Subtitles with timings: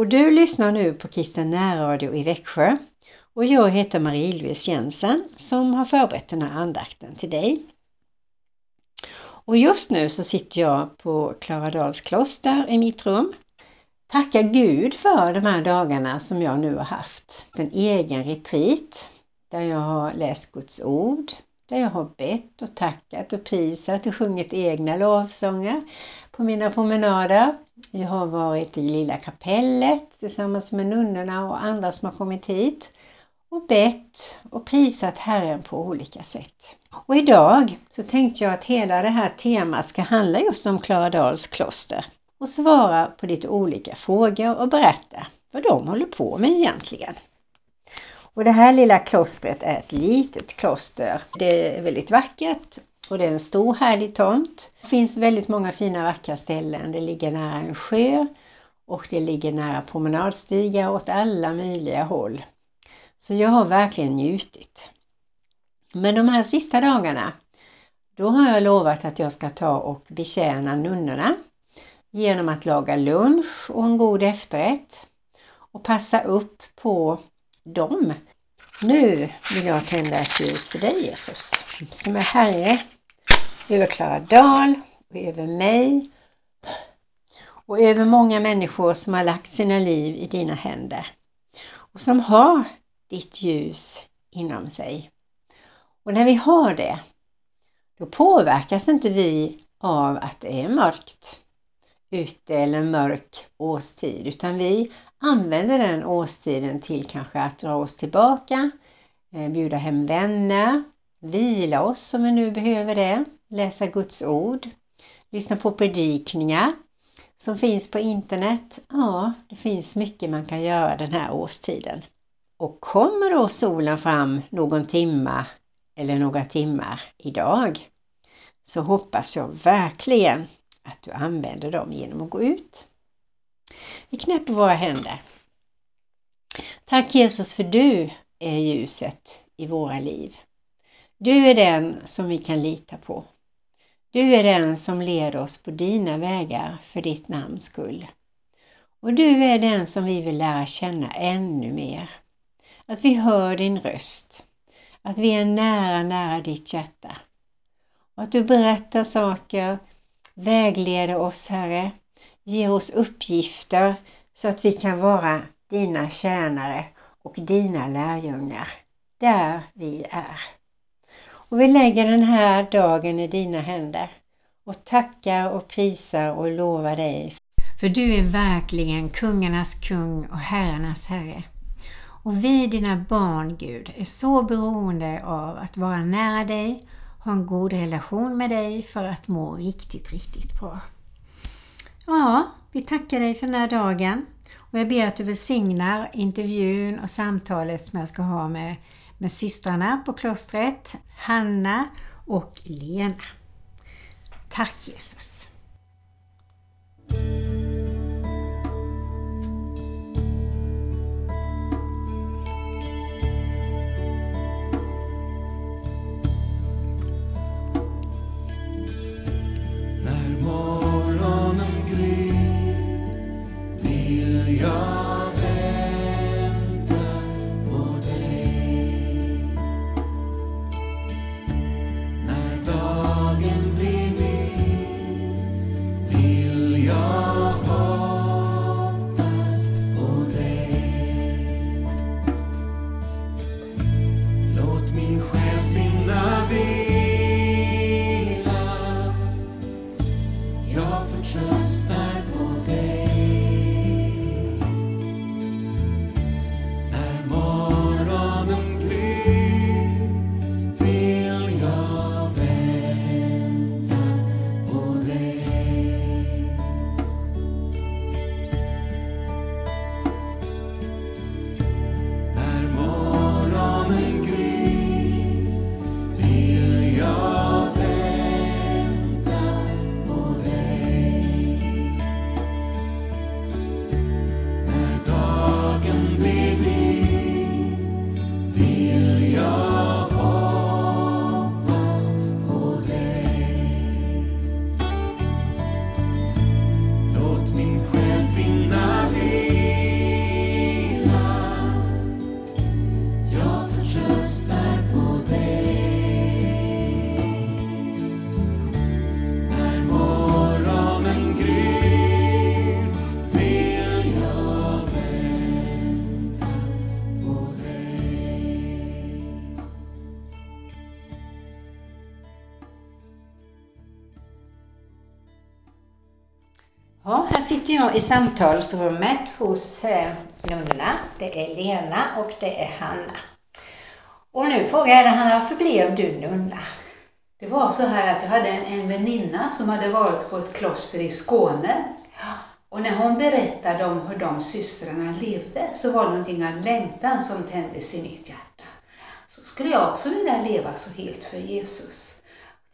[0.00, 2.76] Och du lyssnar nu på Kristen närradio i Växjö
[3.34, 7.62] och jag heter Marie-Louise Jensen som har förberett den här andakten till dig.
[9.20, 13.32] Och just nu så sitter jag på Klaradals kloster i mitt rum.
[14.06, 17.44] Tacka Gud för de här dagarna som jag nu har haft.
[17.54, 19.08] En egen retreat
[19.50, 21.32] där jag har läst Guds ord,
[21.68, 25.82] där jag har bett och tackat och prisat och sjungit egna lovsånger
[26.40, 27.54] på mina promenader.
[27.90, 32.90] Jag har varit i Lilla kapellet tillsammans med nunnorna och andra som har kommit hit
[33.48, 36.76] och bett och prisat Herren på olika sätt.
[37.06, 41.46] Och idag så tänkte jag att hela det här temat ska handla just om Klaradals
[41.46, 42.04] kloster
[42.38, 47.14] och svara på lite olika frågor och berätta vad de håller på med egentligen.
[48.34, 51.22] Och det här lilla klostret är ett litet kloster.
[51.38, 52.78] Det är väldigt vackert
[53.10, 54.72] och det är en stor härlig tomt.
[54.82, 56.92] Det finns väldigt många fina vackra ställen.
[56.92, 58.26] Det ligger nära en sjö
[58.86, 62.42] och det ligger nära promenadstigar åt alla möjliga håll.
[63.18, 64.90] Så jag har verkligen njutit.
[65.94, 67.32] Men de här sista dagarna,
[68.16, 71.34] då har jag lovat att jag ska ta och betjäna nunnorna
[72.10, 75.06] genom att laga lunch och en god efterrätt
[75.72, 77.18] och passa upp på
[77.64, 78.12] dem.
[78.82, 82.82] Nu vill jag tända ett ljus för dig Jesus, som är Herre
[83.70, 84.74] över Klara Dahl
[85.10, 86.10] och över mig
[87.66, 91.06] och över många människor som har lagt sina liv i dina händer
[91.72, 92.64] och som har
[93.10, 95.10] ditt ljus inom sig.
[96.04, 96.98] Och när vi har det,
[97.98, 101.40] då påverkas inte vi av att det är mörkt
[102.10, 108.70] ute eller mörk årstid, utan vi använder den årstiden till kanske att dra oss tillbaka,
[109.32, 110.82] eh, bjuda hem vänner,
[111.20, 114.68] vila oss om vi nu behöver det, läsa Guds ord,
[115.30, 116.72] lyssna på predikningar
[117.36, 118.78] som finns på internet.
[118.88, 122.04] Ja, det finns mycket man kan göra den här årstiden.
[122.56, 125.46] Och kommer då solen fram någon timma
[125.94, 127.90] eller några timmar idag
[128.64, 130.46] så hoppas jag verkligen
[130.82, 132.86] att du använder dem genom att gå ut.
[134.10, 135.22] Vi knäpper våra händer.
[136.84, 140.36] Tack Jesus för du är ljuset i våra liv.
[141.18, 143.24] Du är den som vi kan lita på.
[144.12, 148.06] Du är den som leder oss på dina vägar för ditt namns skull.
[149.00, 152.10] Och du är den som vi vill lära känna ännu mer.
[152.86, 154.46] Att vi hör din röst.
[155.02, 157.16] Att vi är nära, nära ditt hjärta.
[158.14, 159.78] Och att du berättar saker,
[160.34, 161.90] vägleder oss Herre,
[162.44, 163.94] ger oss uppgifter
[164.34, 166.84] så att vi kan vara dina tjänare
[167.22, 168.68] och dina lärjungar
[169.18, 170.59] där vi är.
[171.50, 174.10] Och vi lägger den här dagen i dina händer
[174.64, 177.34] och tackar och prisar och lovar dig.
[177.80, 181.42] För du är verkligen kungarnas kung och herrarnas herre.
[182.22, 186.86] Och vi, dina barn, Gud, är så beroende av att vara nära dig,
[187.18, 190.80] ha en god relation med dig för att må riktigt, riktigt bra.
[192.06, 196.98] Ja, vi tackar dig för den här dagen och jag ber att du välsignar intervjun
[196.98, 198.76] och samtalet som jag ska ha med,
[199.20, 201.88] med systrarna på klostret, Hanna
[202.26, 203.14] och Lena.
[204.48, 205.49] Tack Jesus!
[327.50, 330.12] Sitter jag i samtalsrummet hos eh,
[330.42, 330.92] nunnorna.
[331.18, 333.16] Det är Lena och det är Hanna.
[334.32, 336.58] Och nu frågar jag dig Hanna, varför blev du nunna?
[337.40, 340.52] Det var så här att jag hade en, en väninna som hade varit på ett
[340.52, 341.84] kloster i Skåne.
[342.68, 347.22] Och när hon berättade om hur de systrarna levde så var det någonting av längtan
[347.22, 348.64] som tändes i mitt hjärta.
[349.28, 352.22] Så skulle jag också vilja leva så helt för Jesus.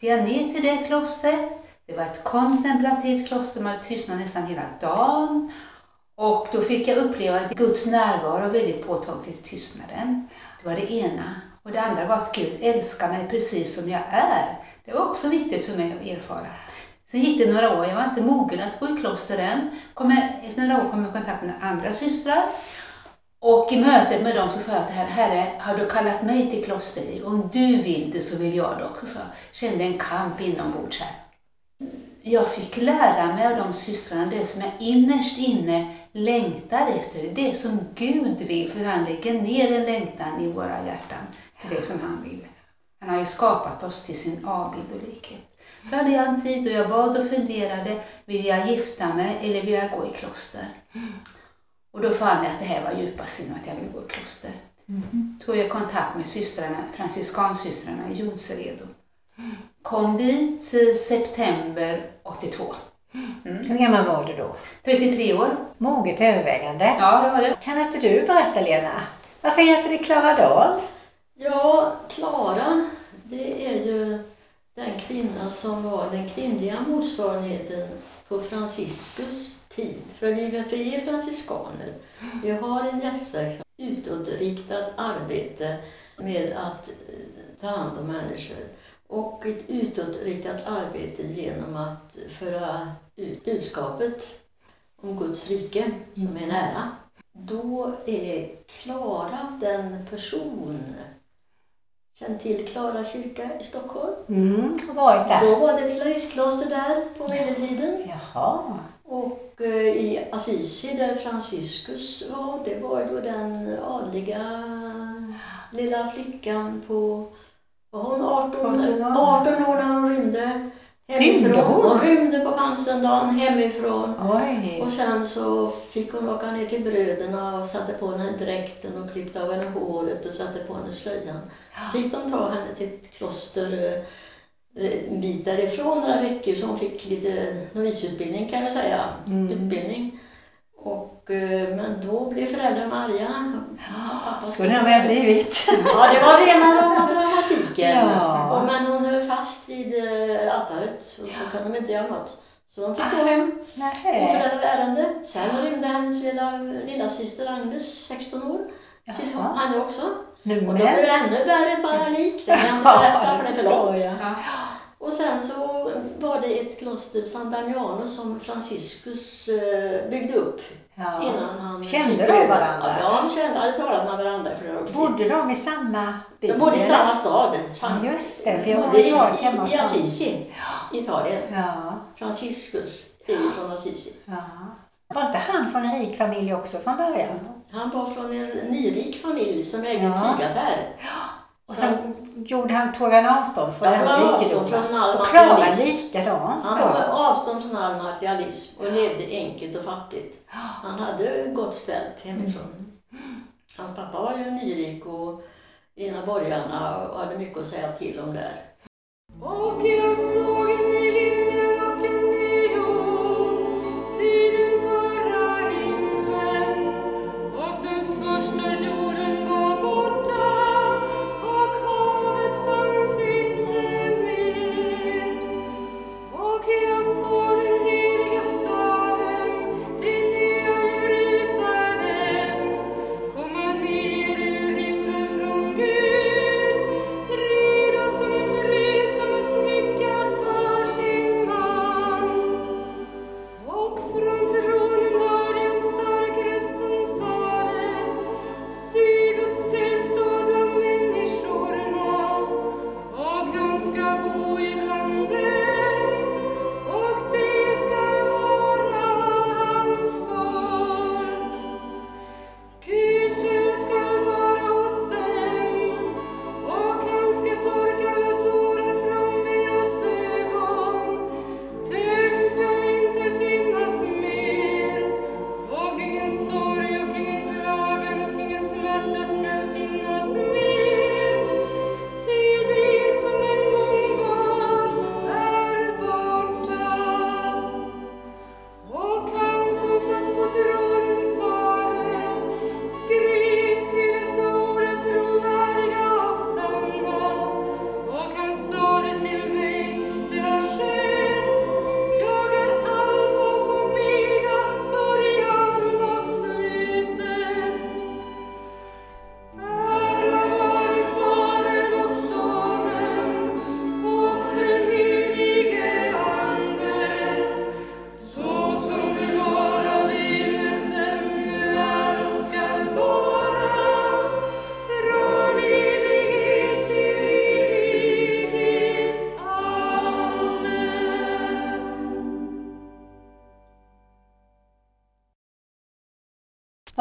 [0.01, 1.56] Så jag ner till det klostret.
[1.89, 5.53] Det var ett kontemplativt kloster, man tystnade nästan hela dagen.
[6.17, 10.29] Och då fick jag uppleva Guds närvaro väldigt påtagligt i tystnaden.
[10.63, 11.41] Det var det ena.
[11.63, 14.59] Och det andra var att Gud älskar mig precis som jag är.
[14.85, 16.47] Det var också viktigt för mig att erfara.
[17.11, 19.71] Sen gick det några år, jag var inte mogen att gå i kloster än.
[19.95, 22.43] Kom jag, efter några år kom jag i kontakt med andra systrar.
[23.41, 26.65] Och i mötet med dem så sa jag att Herre, har du kallat mig till
[26.65, 27.25] klosterliv?
[27.25, 29.07] Om du vill det så vill jag det också.
[29.07, 31.26] Så jag kände en kamp inombords här.
[32.29, 37.35] Jag fick lära mig av de systrarna det som jag innerst inne längtar efter.
[37.35, 41.19] Det som Gud vill, för han lägger ner en längtan i våra hjärtan
[41.61, 42.47] till det som han vill.
[43.01, 45.41] Han har ju skapat oss till sin avbild och likhet.
[45.91, 49.63] Så hade jag en tid och jag bad och funderade, vill jag gifta mig eller
[49.63, 50.69] vill jag gå i kloster?
[51.93, 54.09] Och då fann jag att det här var djupast inne, att jag ville gå i
[54.09, 54.51] kloster.
[54.89, 55.39] Mm.
[55.47, 58.85] Tog jag kontakt med systrarna, franciskanssystrarna i Jonseredo.
[59.83, 62.75] Kom dit eh, september 82.
[63.45, 63.69] Mm.
[63.69, 64.57] Hur gammal var du då?
[64.85, 65.49] 33 år.
[65.79, 66.97] Moget övervägande.
[67.01, 67.57] Ja, det var det.
[67.63, 69.03] Kan inte du berätta Lena?
[69.41, 70.81] Varför heter det Klara Dahl?
[71.35, 72.87] Ja, Klara,
[73.25, 74.19] det är ju
[74.75, 77.89] den kvinna som var den kvinnliga motsvarigheten
[78.29, 80.03] på Franciscus tid.
[80.19, 81.93] För vi, för vi är franciskaner.
[82.43, 85.77] Vi har en gästverksamhet, utåtriktat arbete
[86.17, 88.67] med att eh, ta hand om människor
[89.07, 94.45] och ett utåtriktat arbete genom att föra ut budskapet
[95.03, 96.91] om Guds rike som är nära.
[97.33, 100.95] Då är Klara den person
[102.19, 104.15] Känt till Klara kyrka i Stockholm.
[104.29, 105.41] Mm, varit där.
[105.41, 108.03] Då var det ett klaristkloster där på medeltiden.
[108.09, 108.79] Jaha.
[109.03, 114.63] Och eh, i Assisi där Franciscus var, det var då den adliga
[115.73, 117.27] lilla flickan på
[117.91, 120.71] var hon 18, 18 år när hon rymde
[121.09, 121.65] hemifrån.
[121.65, 124.15] Hon rymde på Palmsöndagen hemifrån.
[124.21, 124.81] Oj.
[124.83, 129.13] Och sen så fick hon åka ner till bröderna och satte på henne dräkten och
[129.13, 131.41] klippte av henne håret och satte på henne slöjan.
[131.79, 134.03] Så fick de ta henne till ett kloster eh,
[135.09, 139.05] en bit därifrån några veckor så hon fick lite novisutbildning kan jag säga.
[139.27, 139.51] Mm.
[139.51, 140.21] Utbildning.
[140.77, 143.53] Och, eh, men då blev föräldrarna arga.
[144.25, 145.67] Pappa skulle ha väl blivit.
[145.69, 147.27] Ja, det var rena rama
[147.77, 148.09] dramatiken.
[148.09, 148.59] Ja.
[148.59, 152.43] Och, men hon höll fast vid äh, altaret och så kunde de inte göra något.
[152.75, 155.15] Så de fick gå hem och föräldrar ärende.
[155.23, 156.57] Sen rymde hennes lilla,
[156.87, 158.61] lilla syster Agnes, 16 år,
[159.05, 160.03] till henne också.
[160.43, 162.47] Nu och då blev det ännu värre baranik.
[162.47, 164.01] Det kan jag inte berätta för det är för långt.
[164.99, 170.61] Och sen så var det ett kloster, San Damiano, som Franciscus eh, byggde upp.
[170.99, 171.23] Ja.
[171.23, 172.97] Innan han kände de varandra?
[173.01, 174.97] Ja, de kände, hade talat med varandra i flera års tid.
[174.97, 176.49] Bodde de i samma by?
[176.49, 177.57] De bodde i samma stad.
[177.71, 180.53] Samma, ja, just det, för jag bodde i, i, i Assisi,
[180.93, 181.43] Italien.
[181.53, 181.95] Ja.
[182.19, 184.13] Franciscus är från Assisi.
[184.25, 184.35] Ja.
[185.15, 187.39] Var inte han från en rik familj också från början?
[187.73, 190.37] Han var från en nyrik familj som ägde en ja.
[190.37, 190.97] tygaffär.
[191.67, 192.15] Och sen
[192.47, 196.79] gjorde han, tog han avstånd från ja, den avstånd från all Och Klara likadant Han
[196.79, 200.45] tog avstånd från all materialism och levde enkelt och fattigt.
[200.47, 202.97] Han hade gott ställt hemifrån.
[203.13, 203.41] Mm.
[203.79, 205.43] Hans pappa var ju nyrik och
[205.97, 208.63] en av borgarna och hade mycket att säga till om där.
[209.41, 211.06] Och jag såg en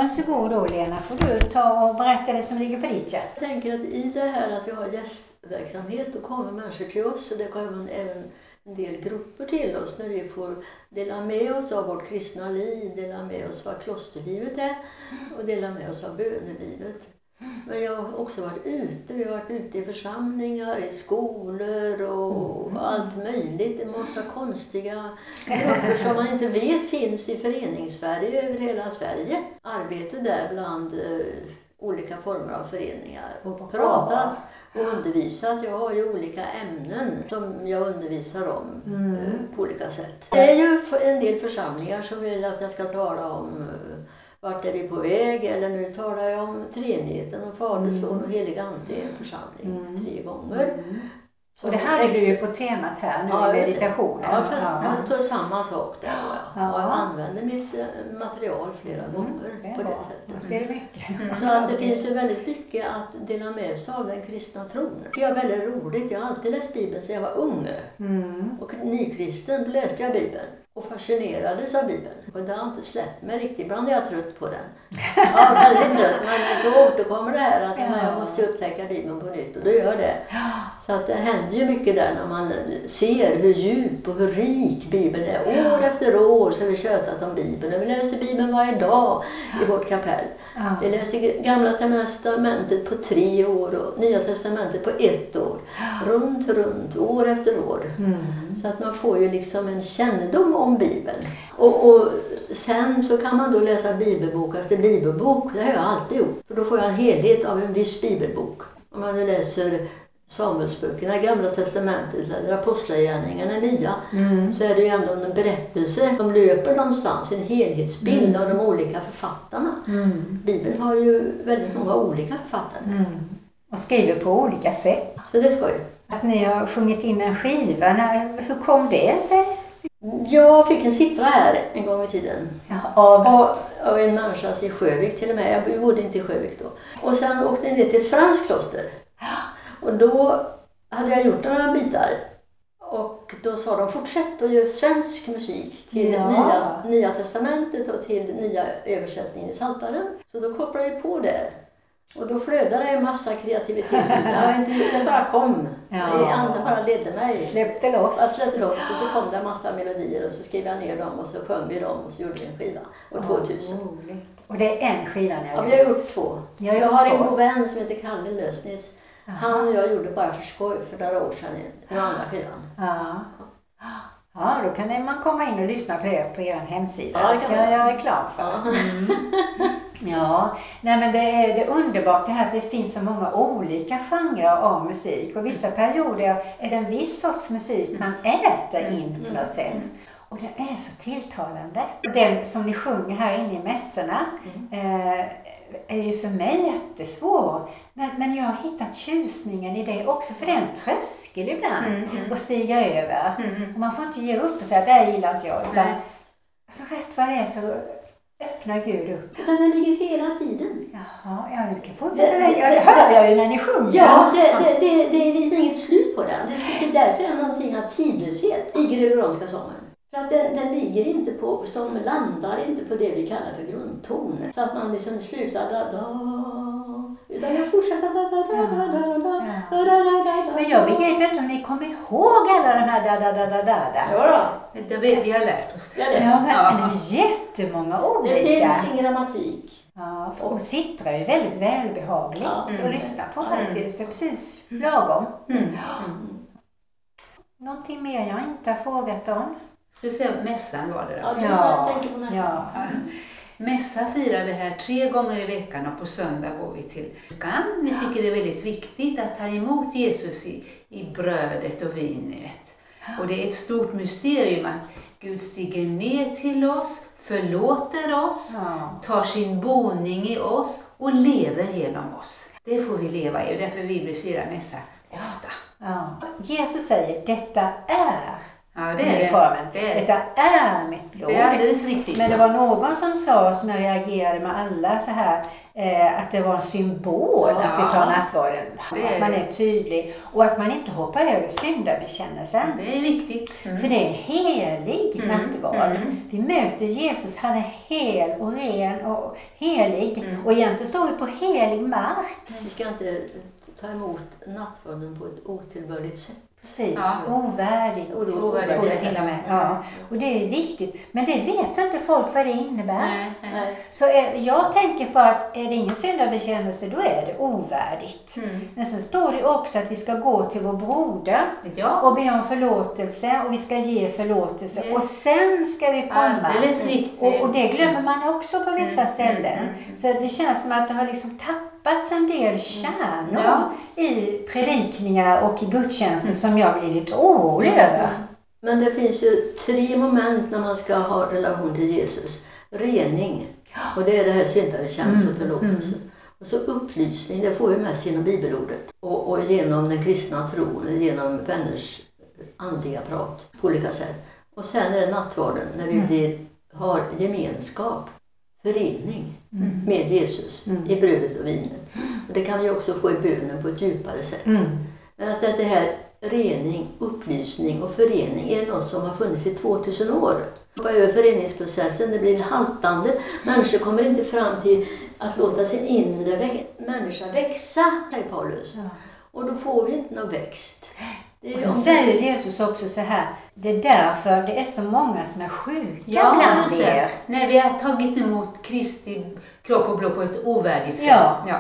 [0.06, 3.30] Varsågod då Lena, får du ta och berätta det som ligger på ditt hjärta.
[3.40, 7.32] Jag tänker att i det här att vi har gästverksamhet, då kommer människor till oss
[7.32, 8.24] och det kommer även
[8.64, 12.96] en del grupper till oss när vi får dela med oss av vårt kristna liv,
[12.96, 14.76] dela med oss vad klosterlivet är
[15.38, 17.10] och dela med oss av bönelivet.
[17.68, 19.14] Men jag har också varit ute.
[19.14, 23.82] Vi har varit ute i församlingar, i skolor och allt möjligt.
[23.82, 25.10] En massa konstiga
[25.48, 29.44] grupper som man inte vet finns i föreningssverige över hela Sverige.
[29.62, 31.26] Arbete där bland eh,
[31.80, 34.38] olika former av föreningar och pratat
[34.74, 35.64] och undervisat.
[35.64, 40.28] Jag har ju olika ämnen som jag undervisar om eh, på olika sätt.
[40.32, 43.95] Det är ju en del församlingar som vill att jag ska tala om eh,
[44.46, 45.44] vart är vi på väg?
[45.44, 49.98] Eller nu talar jag om treenigheten och Fader, Son och Helig Ande i en församling
[50.06, 50.84] tre gånger.
[51.54, 54.24] Så Och det hade du ju på temat här nu Ja, i meditationen.
[54.24, 54.46] Ja,
[55.10, 56.10] jag samma sak där.
[56.56, 56.74] Ja.
[56.74, 57.86] Och jag använder mitt eh,
[58.20, 60.50] material flera gånger Det på det sättet.
[60.50, 61.40] Det mycket.
[61.40, 65.04] Så att det finns ju väldigt mycket att dela med sig av den kristna tron.
[65.16, 66.12] Det är väldigt roligt.
[66.12, 67.68] Jag har alltid läst Bibeln sedan jag var ung.
[68.00, 68.58] Mm.
[68.62, 72.16] Och nykristen då läste jag Bibeln och fascinerades av Bibeln.
[72.34, 73.60] Och det har inte släppt mig riktigt.
[73.60, 74.56] Ibland är jag trött på den.
[75.16, 76.16] Ja, väldigt trött.
[76.26, 77.86] Men så återkommer det här att Ja.
[78.10, 80.16] jag måste upptäcka Bibeln på nytt och då gör det.
[80.82, 82.52] Så att det händer ju mycket där när man
[82.86, 85.74] ser hur djup och hur rik Bibeln är.
[85.74, 89.24] År efter år så har vi tjötat om Bibeln och vi läser Bibeln varje dag
[89.62, 90.26] i vårt kapell.
[90.82, 95.58] Vi läser Gamla testamentet på tre år och Nya testamentet på ett år.
[96.08, 97.92] Runt, runt, år efter år.
[97.98, 98.16] Mm.
[98.62, 101.18] Så att man får ju liksom en kännedom om Bibeln.
[101.58, 102.08] Och, och
[102.52, 105.52] sen så kan man då läsa bibelbok efter bibelbok.
[105.54, 106.42] Det har jag alltid gjort.
[106.48, 108.62] För då får jag en helhet av en viss bibelbok.
[108.96, 109.80] Om man nu läser
[110.28, 114.54] Samuelsböckerna, Gamla testamentet eller Apostlagärningarna, Nya, Mm.
[114.54, 119.00] så är det ju ändå en berättelse som löper någonstans, en helhetsbild av de olika
[119.02, 119.70] författarna.
[119.88, 120.40] Mm.
[120.46, 122.84] Bibeln har ju väldigt många olika författare.
[122.86, 123.06] Mm.
[123.72, 125.16] Och skriver på olika sätt.
[125.32, 125.74] Så det är skoj.
[126.08, 127.88] Att ni har sjungit in en skiva,
[128.38, 129.46] hur kom det sig?
[130.30, 132.50] Jag fick en citra här en gång i tiden.
[132.68, 133.28] Ja, av...
[133.28, 135.64] Av, av en människa i Sjövik till och med.
[135.68, 136.66] Jag bodde inte i Sjövik då.
[137.08, 138.92] Och sen åkte jag ner till ett franskt kloster.
[139.82, 140.46] Och då
[140.90, 142.10] hade jag gjort några bitar.
[142.80, 146.30] Och då sa de fortsätt att göra svensk musik till Ja.
[146.30, 150.08] nya, nya testamentet och till nya översättningen i Psaltaren.
[150.32, 151.52] Så då kopplade jag på det.
[152.20, 154.26] Och då flödade det en massa kreativitet ut.
[154.26, 155.68] Jag vet inte, det bara kom.
[155.90, 156.34] Ja.
[156.34, 157.40] Andra bara ledde mig.
[157.40, 158.18] Släppte loss.
[158.20, 160.98] Jag släppte loss och så kom det en massa melodier och så skrev jag ner
[160.98, 162.80] dem och så sjöng vi dem och så gjorde vi en skiva.
[163.12, 163.78] År 2000.
[163.80, 164.24] Roligt.
[164.48, 166.22] Och det är en skiva ni Ja, har vi har gjort två.
[166.30, 167.24] Har Jag gjort har en två.
[167.30, 168.98] god vän som heter Kalle Lösnitz.
[169.26, 171.50] Han och jag gjorde bara för skoj för några år sedan
[171.90, 172.72] den andra skivan.
[172.78, 173.16] Ja.
[174.36, 177.20] Ja, då kan man komma in och lyssna på er på er hemsida.
[177.22, 178.44] Ja, det ska jag göra reklam för.
[178.44, 179.16] Ja.
[180.00, 183.32] Ja, nej men det är, det är underbart det här att det finns så många
[183.32, 185.36] olika genrer av musik.
[185.36, 189.90] Och vissa perioder är det en viss sorts musik man äter in på något sätt.
[190.30, 191.84] Och den är så tilltalande.
[192.08, 194.26] Och Den som ni sjunger här inne i mässorna
[194.72, 195.26] eh,
[195.88, 197.70] är ju för mig jättesvår.
[197.94, 201.86] Men, men jag har hittat tjusningen i det också, för det är en tröskel ibland
[202.32, 203.34] att stiga över.
[203.74, 205.62] Och man får inte ge upp och säga att det här gillar inte jag.
[205.72, 205.86] Utan
[206.72, 207.62] så rätt vad det är så
[208.44, 209.40] öppnar Gud upp.
[209.40, 210.84] Utan den ligger hela tiden.
[210.94, 212.48] Jaha, ja ni kan fortsätta Det- det.
[212.48, 213.92] det- det hör jag ju när ni sjunger.
[213.98, 216.50] Ja, det, det, det, det är liksom inget slut på den.
[216.80, 219.74] Det är därför är det någonting av tidlöshet i gregorianska sången.
[220.16, 223.64] För att den, den ligger inte på, som landar inte på det vi kallar för
[223.72, 224.38] grundton.
[224.56, 226.20] Så att man liksom slutar da da
[227.28, 229.40] utan den fortsätter da da da da da da
[229.72, 233.04] da da da da Men jag begriper inte om ni kommer ihåg alla de här
[233.04, 234.04] da da da da da da.
[234.12, 234.80] Ja, då.
[234.90, 236.02] Det, vi, vi har lärt oss det.
[236.02, 236.24] Ja, det.
[236.24, 238.36] Ja, men det är jättemånga det olika.
[238.70, 239.86] finns ingen grammatik.
[239.96, 242.68] Ja, och sitter är ju väldigt välbehagligt Ja.
[242.86, 243.98] att lyssna på faktiskt.
[243.98, 245.26] Det är precis lagom.
[245.50, 245.78] Mm.
[247.60, 249.56] Någonting mer jag inte har frågat om?
[250.02, 251.46] Säga mässan var det då?
[251.46, 252.36] Ja, jag tänker på nästa.
[252.38, 252.66] ja.
[253.58, 257.64] Mässa firar vi här tre gånger i veckan och på söndag går vi till kyrkan.
[257.84, 262.78] Vi tycker det är väldigt viktigt att ta emot Jesus i, i brödet och vinet.
[263.20, 269.00] Och det är ett stort mysterium att Gud stiger ner till oss, förlåter oss, Ja.
[269.04, 272.54] tar sin boning i oss och lever genom oss.
[272.66, 274.78] Det får vi leva i och därför vill vi fira mässa
[275.12, 275.48] ofta.
[275.78, 276.18] Ja.
[276.42, 278.38] Jesus säger detta är
[278.78, 279.58] Ja, det är det.
[279.74, 279.96] Det är.
[280.02, 281.30] Detta är mitt blod.
[281.30, 282.18] Det är alldeles riktigt.
[282.18, 286.32] Men det var någon som sa, som jag reagerade med alla så här, eh, att
[286.32, 287.62] det var en symbol Ja.
[287.64, 288.66] att vi tar nattvarden.
[289.14, 292.68] Att man är tydlig och att man inte hoppar över syndabekännelsen.
[292.86, 293.50] Det är viktigt.
[293.52, 295.76] För det är en helig Mm, nattvard.
[295.92, 296.22] mm.
[296.30, 300.18] Vi möter Jesus, han är hel och ren och helig.
[300.18, 300.46] Mm.
[300.46, 302.26] Och egentligen står vi på helig mark.
[302.60, 303.22] Vi ska inte
[303.82, 306.36] ta emot nattvarden på ett otillbörligt sätt.
[306.62, 306.96] Precis,
[307.28, 307.34] Ja.
[307.36, 308.14] ovärdigt.
[308.14, 309.00] Och då- Ovärdigt.
[309.00, 309.38] till och med.
[309.48, 309.84] Ja.
[310.10, 310.96] Och det är viktigt.
[311.12, 312.94] Men det vet inte folk vad det innebär.
[312.94, 313.78] Nej, nej.
[313.92, 318.38] Så jag tänker på att är det ingen syndabekännelse då är det ovärdigt.
[318.38, 318.70] Mm.
[318.76, 321.42] Men sen står det också att vi ska gå till vår broder
[321.76, 324.96] Ja, och be om förlåtelse och vi ska ge förlåtelse Yes.
[324.98, 326.36] och sen ska vi komma.
[326.54, 327.22] alldeles riktigt.
[327.22, 329.58] Och, och det glömmer man också på vissa Mm, ställen.
[329.60, 331.38] mm, mm, Så det känns som att det har liksom
[331.86, 333.74] tappats en del kärnor Ja.
[334.04, 338.10] i predikningar och i gudstjänster som jag blir lite orolig över.
[338.62, 342.44] Men det finns ju tre moment när man ska ha relation till Jesus.
[342.70, 343.48] Rening,
[343.96, 345.96] och det är det här syndabekännelse och förlåtelse.
[346.40, 348.94] Och så upplysning, det får vi med sig genom bibelordet.
[349.00, 352.02] Och, och genom den kristna tron, genom vänners
[352.58, 354.26] andliga prat på olika sätt.
[354.56, 356.40] Och sen är det nattvarden, när vi blir,
[356.74, 358.10] har gemenskap,
[358.74, 359.34] förening
[359.86, 361.96] med Jesus i brödet och vinet.
[362.28, 364.46] Och det kan vi också få i bönen på ett djupare sätt.
[364.46, 364.64] Mm.
[365.16, 370.12] Men att det här rening, upplysning och förening är något som har funnits i 2000
[370.12, 370.36] år.
[370.76, 373.14] Hoppa över föreningsprocessen, det blir haltande.
[373.44, 374.86] Människor kommer inte fram till
[375.18, 378.78] att låta sin inre vä- människa växa, säger Paulus.
[379.32, 380.96] Och då får vi inte någon växt.
[381.46, 385.42] Och om- säger Jesus också så här, det är därför det är så många som
[385.42, 387.10] är sjuka Ja, bland er.
[387.26, 389.26] När vi har tagit emot Kristi
[389.64, 391.08] kropp och blod på ett ovärdigt sätt.
[391.10, 391.38] Ja.
[391.48, 391.56] ja.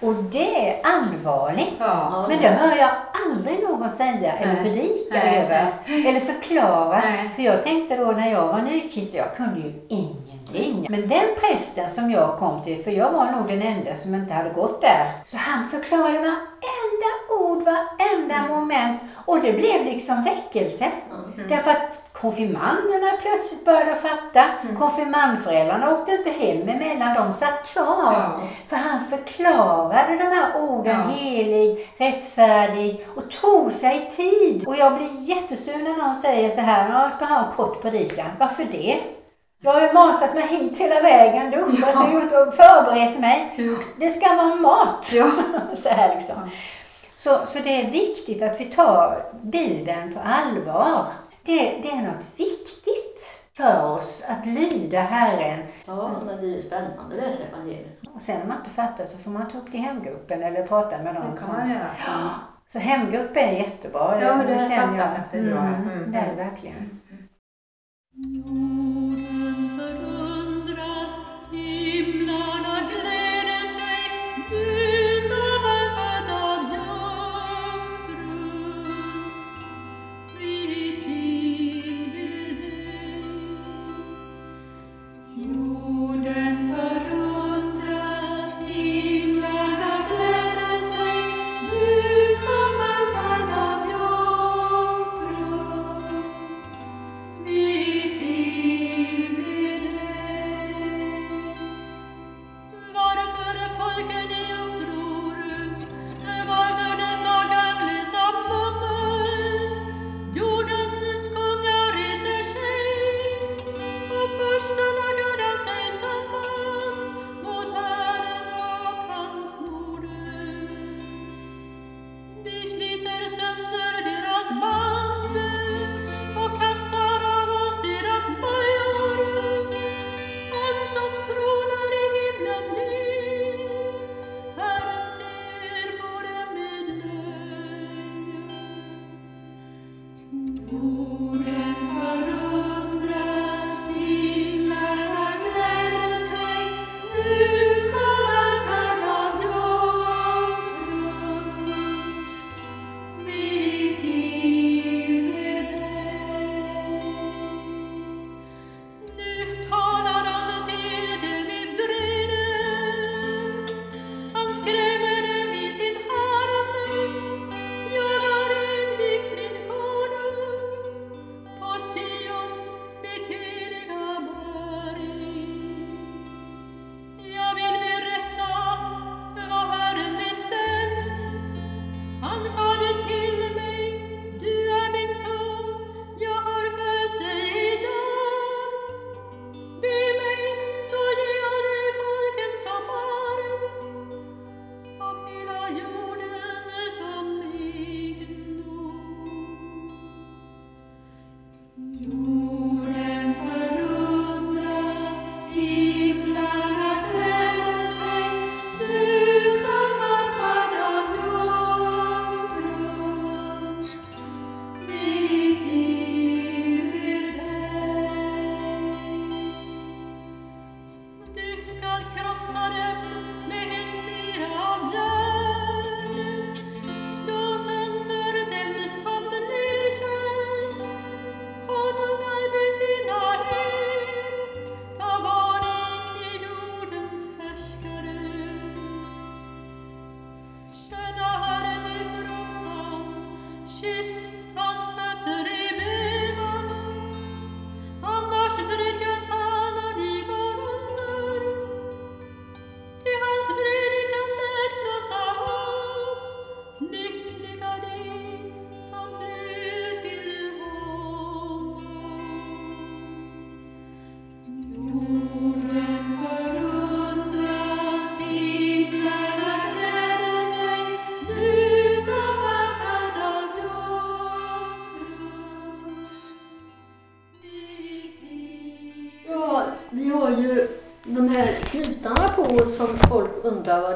[0.00, 1.74] Och det är allvarligt.
[1.78, 2.26] Ja.
[2.28, 2.90] Men det hör jag
[3.26, 4.62] aldrig någon säga eller Nej.
[4.62, 5.66] predika Nej, över.
[6.08, 7.02] Eller förklara.
[7.04, 7.30] Nej.
[7.36, 10.86] För jag tänkte då när jag var nykristen, jag kunde ju ingenting.
[10.90, 14.34] Men den prästen som jag kom till, för jag var nog den enda som inte
[14.34, 15.12] hade gått där.
[15.24, 18.50] Så han förklarade varenda ord, varenda Mm.
[18.50, 19.02] moment.
[19.26, 20.86] Och det blev liksom väckelse.
[21.48, 24.44] Därför att konfirmanderna plötsligt började fatta.
[24.62, 24.76] Mm.
[24.76, 28.12] Konfirmandföräldrarna åkte inte hem emellan, de satt kvar.
[28.12, 28.40] Ja.
[28.66, 31.14] För han förklarade de här orden, Ja.
[31.14, 34.66] helig, rättfärdig och tog sig tid.
[34.66, 37.82] Och jag blir jättesur när någon säger så här, "Ja, jag ska ha en kort
[37.82, 38.26] predikan.
[38.38, 38.98] Varför det?
[39.62, 43.54] Jag har ju masat mig hit hela vägen, duschat och gjort och förberett mig.
[43.96, 45.10] Det ska vara mat.
[45.14, 45.30] Ja.
[45.76, 46.50] så här liksom.
[47.24, 51.06] Så, så det är viktigt att vi tar Bibeln på allvar.
[51.42, 56.60] Det, det är något viktigt för oss att lyda Herren Ja, men det är ju
[56.60, 58.00] spännande att läsa evangeliet.
[58.14, 60.66] och sen om man inte fattar så får man ta upp det i hemgruppen eller
[60.66, 61.30] prata med någon.
[61.34, 62.30] Det som- kan man göra.
[62.66, 64.18] Så hemgrupp är jättebra.
[64.22, 65.58] Ja, det jag känner fattat att det är bra.
[65.60, 66.12] Mm, Mm.
[66.12, 67.00] Det är det verkligen.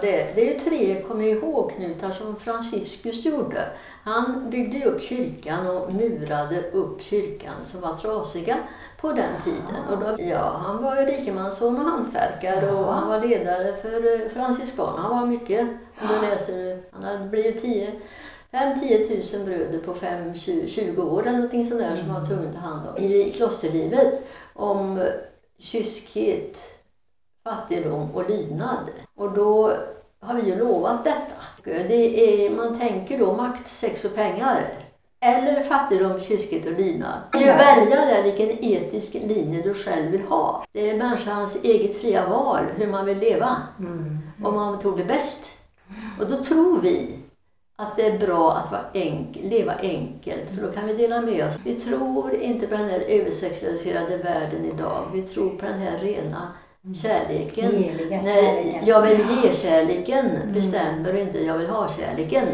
[0.01, 0.35] Det är.
[0.35, 3.69] Det är ju tre kom ihåg-knutar som Franciscus gjorde.
[4.05, 8.57] Han byggde ju upp kyrkan och murade upp kyrkan som var trasiga
[9.01, 9.85] på den tiden.
[9.91, 14.29] Och då, ja, han var ju rikemansson och hantverkare och han var ledare för eh,
[14.29, 15.03] franciskanerna.
[15.03, 15.69] Han var mycket.
[16.01, 17.93] Om du läser, han hade blivit 10
[18.53, 22.61] 5-10 000 bröder på 5-20 år eller någonting sådär som han var tvungen att ta
[22.61, 23.05] hand om.
[23.05, 25.07] I klosterlivet om eh,
[25.59, 26.59] kyskhet,
[27.45, 28.91] fattigdom och lydnad.
[29.19, 29.73] Och då
[30.21, 31.43] har vi ju lovat detta.
[31.65, 34.73] Det är, man tänker då makt, sex och pengar.
[35.21, 37.19] Eller fattigdom, kyskhet och lydnad.
[37.33, 40.65] Du välja där vilken etisk linje du själv vill ha.
[40.73, 43.57] Det är människans eget fria val, hur man vill leva.
[44.45, 45.69] Om man tror det bäst.
[46.21, 47.19] Och då tror vi
[47.77, 51.47] att det är bra att vara enk, leva enkelt, för då kan vi dela med
[51.47, 51.59] oss.
[51.65, 55.11] Vi tror inte på den här översexualiserade världen idag.
[55.13, 56.53] Vi tror på den här rena
[57.03, 57.64] kärleken.
[57.73, 58.87] Heliga När kärleken.
[58.87, 62.47] jag vill ge kärleken bestämmer och inte jag vill ha kärleken.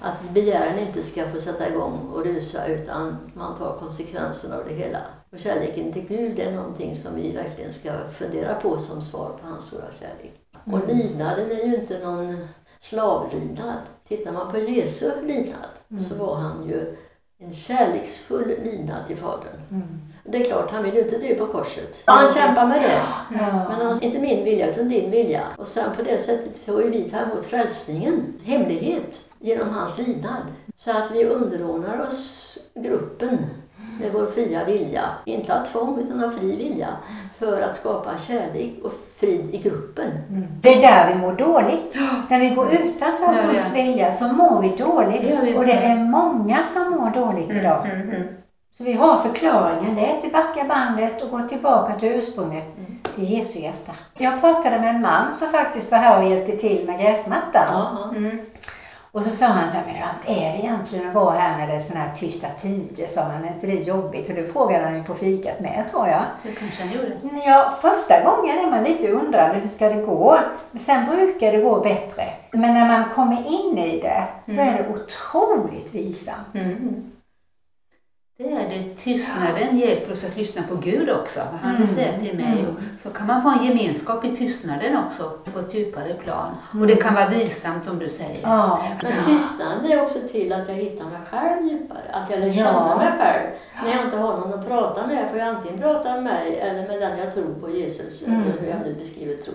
[0.00, 4.74] Att begären inte ska få sätta igång och rusa utan man tar konsekvenserna av det
[4.74, 4.98] hela.
[5.32, 9.48] Och kärleken till Gud är någonting som vi verkligen ska fundera på som svar på
[9.48, 10.40] hans stora kärlek.
[10.64, 12.48] Och lydnaden är ju inte någon
[12.80, 13.78] slavlydnad.
[14.08, 16.96] Tittar man på Jesu lydnad så var han ju
[17.46, 19.56] en kärleksfull lydnad till Fadern.
[20.24, 22.02] Det är klart, han vill ju inte dö på korset.
[22.06, 23.02] Han kämpar med det.
[23.68, 25.42] Men han, inte min vilja, utan din vilja.
[25.58, 30.42] Och sen på det sättet får ju vi ta emot frälsningen, hemlighet, genom hans lydnad.
[30.76, 33.38] Så att vi underordnar oss gruppen
[34.00, 35.10] med vår fria vilja.
[35.24, 36.88] Inte av tvång, utan av fri vilja.
[37.44, 40.10] För att skapa kärlek och frid i gruppen.
[40.60, 41.98] Det är där vi mår dåligt.
[42.28, 43.52] När vi går utanför ja.
[43.52, 45.56] Guds vilja så mår vi Det dåligt.
[45.56, 47.86] Och det är många som mår dåligt idag.
[47.86, 48.22] Mm, mm.
[48.78, 49.94] Så vi har förklaringen.
[49.94, 52.76] Det är att vi backar bandet och går tillbaka till ursprunget.
[53.14, 53.92] Till Jesu hjärta.
[54.18, 57.88] Jag pratade med en man som faktiskt var här och hjälpte till med gräsmattan.
[59.14, 59.26] Mm.
[59.26, 59.94] Och så sa han så här, men
[60.26, 63.06] vad är det egentligen att vara här när det är sådana här tysta tider?
[63.06, 64.28] Sa han, är inte det jobbigt?
[64.28, 66.22] Och det frågade han ju på fikat med tror jag.
[66.42, 67.44] Det kanske han gjorde.
[67.46, 70.38] Ja, första gången är man lite undrande, hur ska det gå?
[70.74, 72.32] Sen brukar det gå bättre.
[72.50, 74.24] Men när man kommer in i det
[74.54, 76.54] så är det otroligt vilsamt.
[76.54, 77.13] Mm.
[78.36, 78.94] Det är det.
[78.96, 81.40] Tystnaden hjälper oss att lyssna på Gud också.
[81.52, 82.66] Vad han vill säga till mig.
[82.68, 86.50] Och Så kan man få en gemenskap i tystnaden också på ett djupare plan.
[86.80, 88.38] Och det kan vara vilsamt som du säger.
[88.42, 88.84] Ja.
[89.02, 91.98] Men tystnaden är också till att jag hittar mig själv djupare.
[92.12, 92.52] Att jag lär Ja.
[92.52, 93.50] känna mig själv.
[93.84, 96.88] När jag inte har någon att prata med får jag antingen prata med mig eller
[96.88, 99.52] med den jag tror på, Jesus, eller hur jag nu beskriver tro.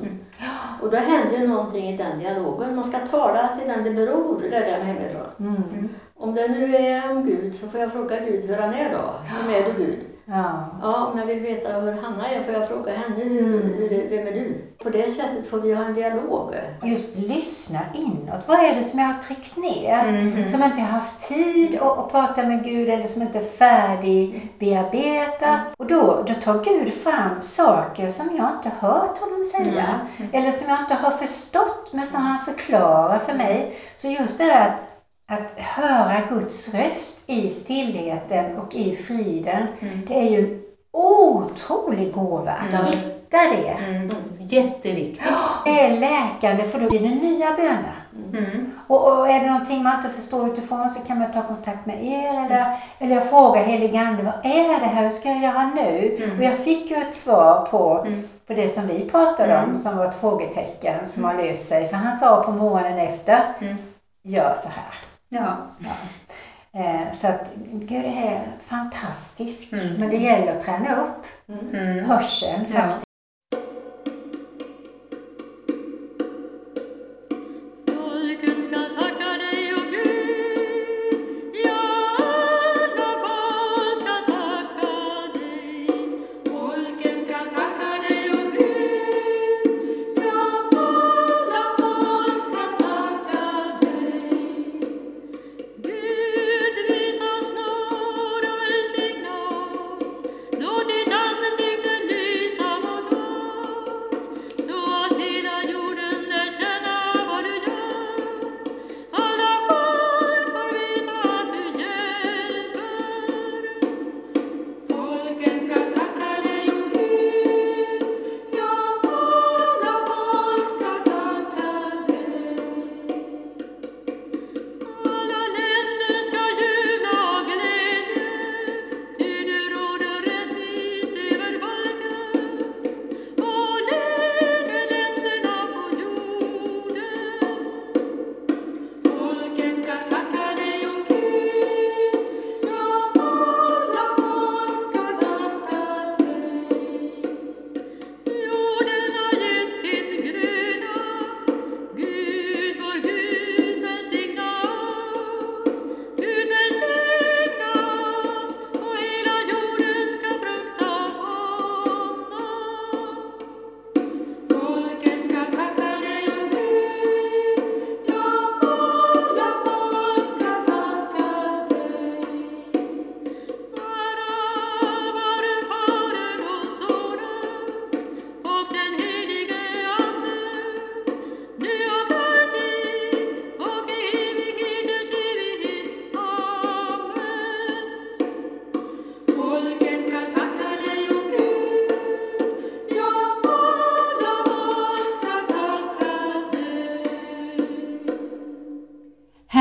[0.82, 2.76] Och då händer ju någonting i den dialogen.
[2.76, 5.26] Man ska tala till den det beror, lärde jag mig hemifrån.
[5.40, 5.90] Mm.
[6.22, 9.14] Om det nu är om Gud så får jag fråga Gud hur han är då.
[9.40, 10.00] Vem är du Gud?
[10.26, 10.66] Ja.
[10.82, 14.28] Ja, om jag vill veta hur Hanna är får jag fråga henne, hur, hur, vem
[14.28, 14.62] är du?
[14.84, 16.56] På det sättet får vi ha en dialog.
[16.84, 18.48] Just lyssna inåt.
[18.48, 20.46] Vad är det som jag har tryckt ner?
[20.46, 23.44] Som jag inte har haft tid att, att prata med Gud eller som inte är
[23.44, 25.62] färdig bearbetat.
[25.78, 30.00] Och då, då tar Gud fram saker som jag inte hört honom säga.
[30.32, 33.76] Eller som jag inte har förstått men som han förklarar för mig.
[33.96, 34.99] Så just det där att
[35.30, 39.68] att höra Guds röst i stillheten och i friden,
[40.08, 40.62] det är ju en
[40.92, 42.52] otrolig gåva.
[42.52, 43.86] Att hitta det.
[43.86, 44.10] Mm.
[44.40, 45.28] Jätteviktigt.
[45.66, 47.96] Det är läkande för då blir det nya böner.
[48.34, 48.72] Mm.
[48.88, 52.06] Och, och är det någonting man inte förstår utifrån så kan man ta kontakt med
[52.06, 55.72] er eller, eller jag frågar helige Ande, vad är det här, hur ska jag göra
[55.76, 56.18] nu?
[56.38, 58.08] Och jag fick ju ett svar på,
[58.48, 61.88] på det som vi pratade om som var ett frågetecken som har löst sig.
[61.88, 63.44] För han sa på morgonen efter,
[64.24, 65.09] gör så här.
[65.30, 65.58] Ja.
[66.74, 69.72] Eh, så att Gud är fantastisk.
[70.00, 71.26] Men det gäller att träna upp
[71.74, 72.06] Mm.
[72.06, 72.82] hörseln Ja.
[72.82, 73.06] faktiskt.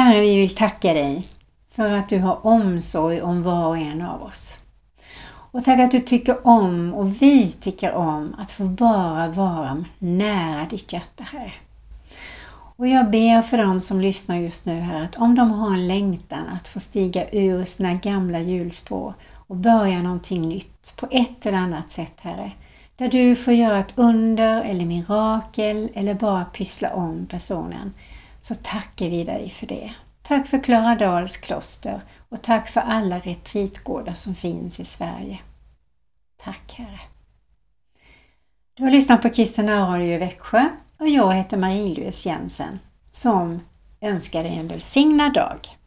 [0.08, 1.24] Herre, vi vill tacka dig
[1.70, 4.56] för att du har omsorg om var och en av oss.
[5.28, 10.66] Och tack att du tycker om och vi tycker om att få bara vara nära
[10.70, 11.52] ditt hjärta, Herre.
[12.76, 15.88] Och jag ber för dem som lyssnar just nu här att om de har en
[15.88, 21.58] längtan att få stiga ur sina gamla hjulspår och börja någonting nytt på ett eller
[21.58, 22.52] annat sätt, Herre.
[22.96, 27.92] Där du får göra ett under eller mirakel eller bara pyssla om personen.
[28.48, 29.94] Så tackar vi dig för det.
[30.22, 35.38] Tack för Klaradals kloster och tack för alla retreatgårdar som finns i Sverige.
[36.36, 37.00] Tack Herre.
[38.74, 42.78] Du har lyssnat på Kristina Radio i Växjö och jag heter Marie-Louise Jensen
[43.10, 43.60] som
[44.00, 45.77] önskar dig en välsignad dag.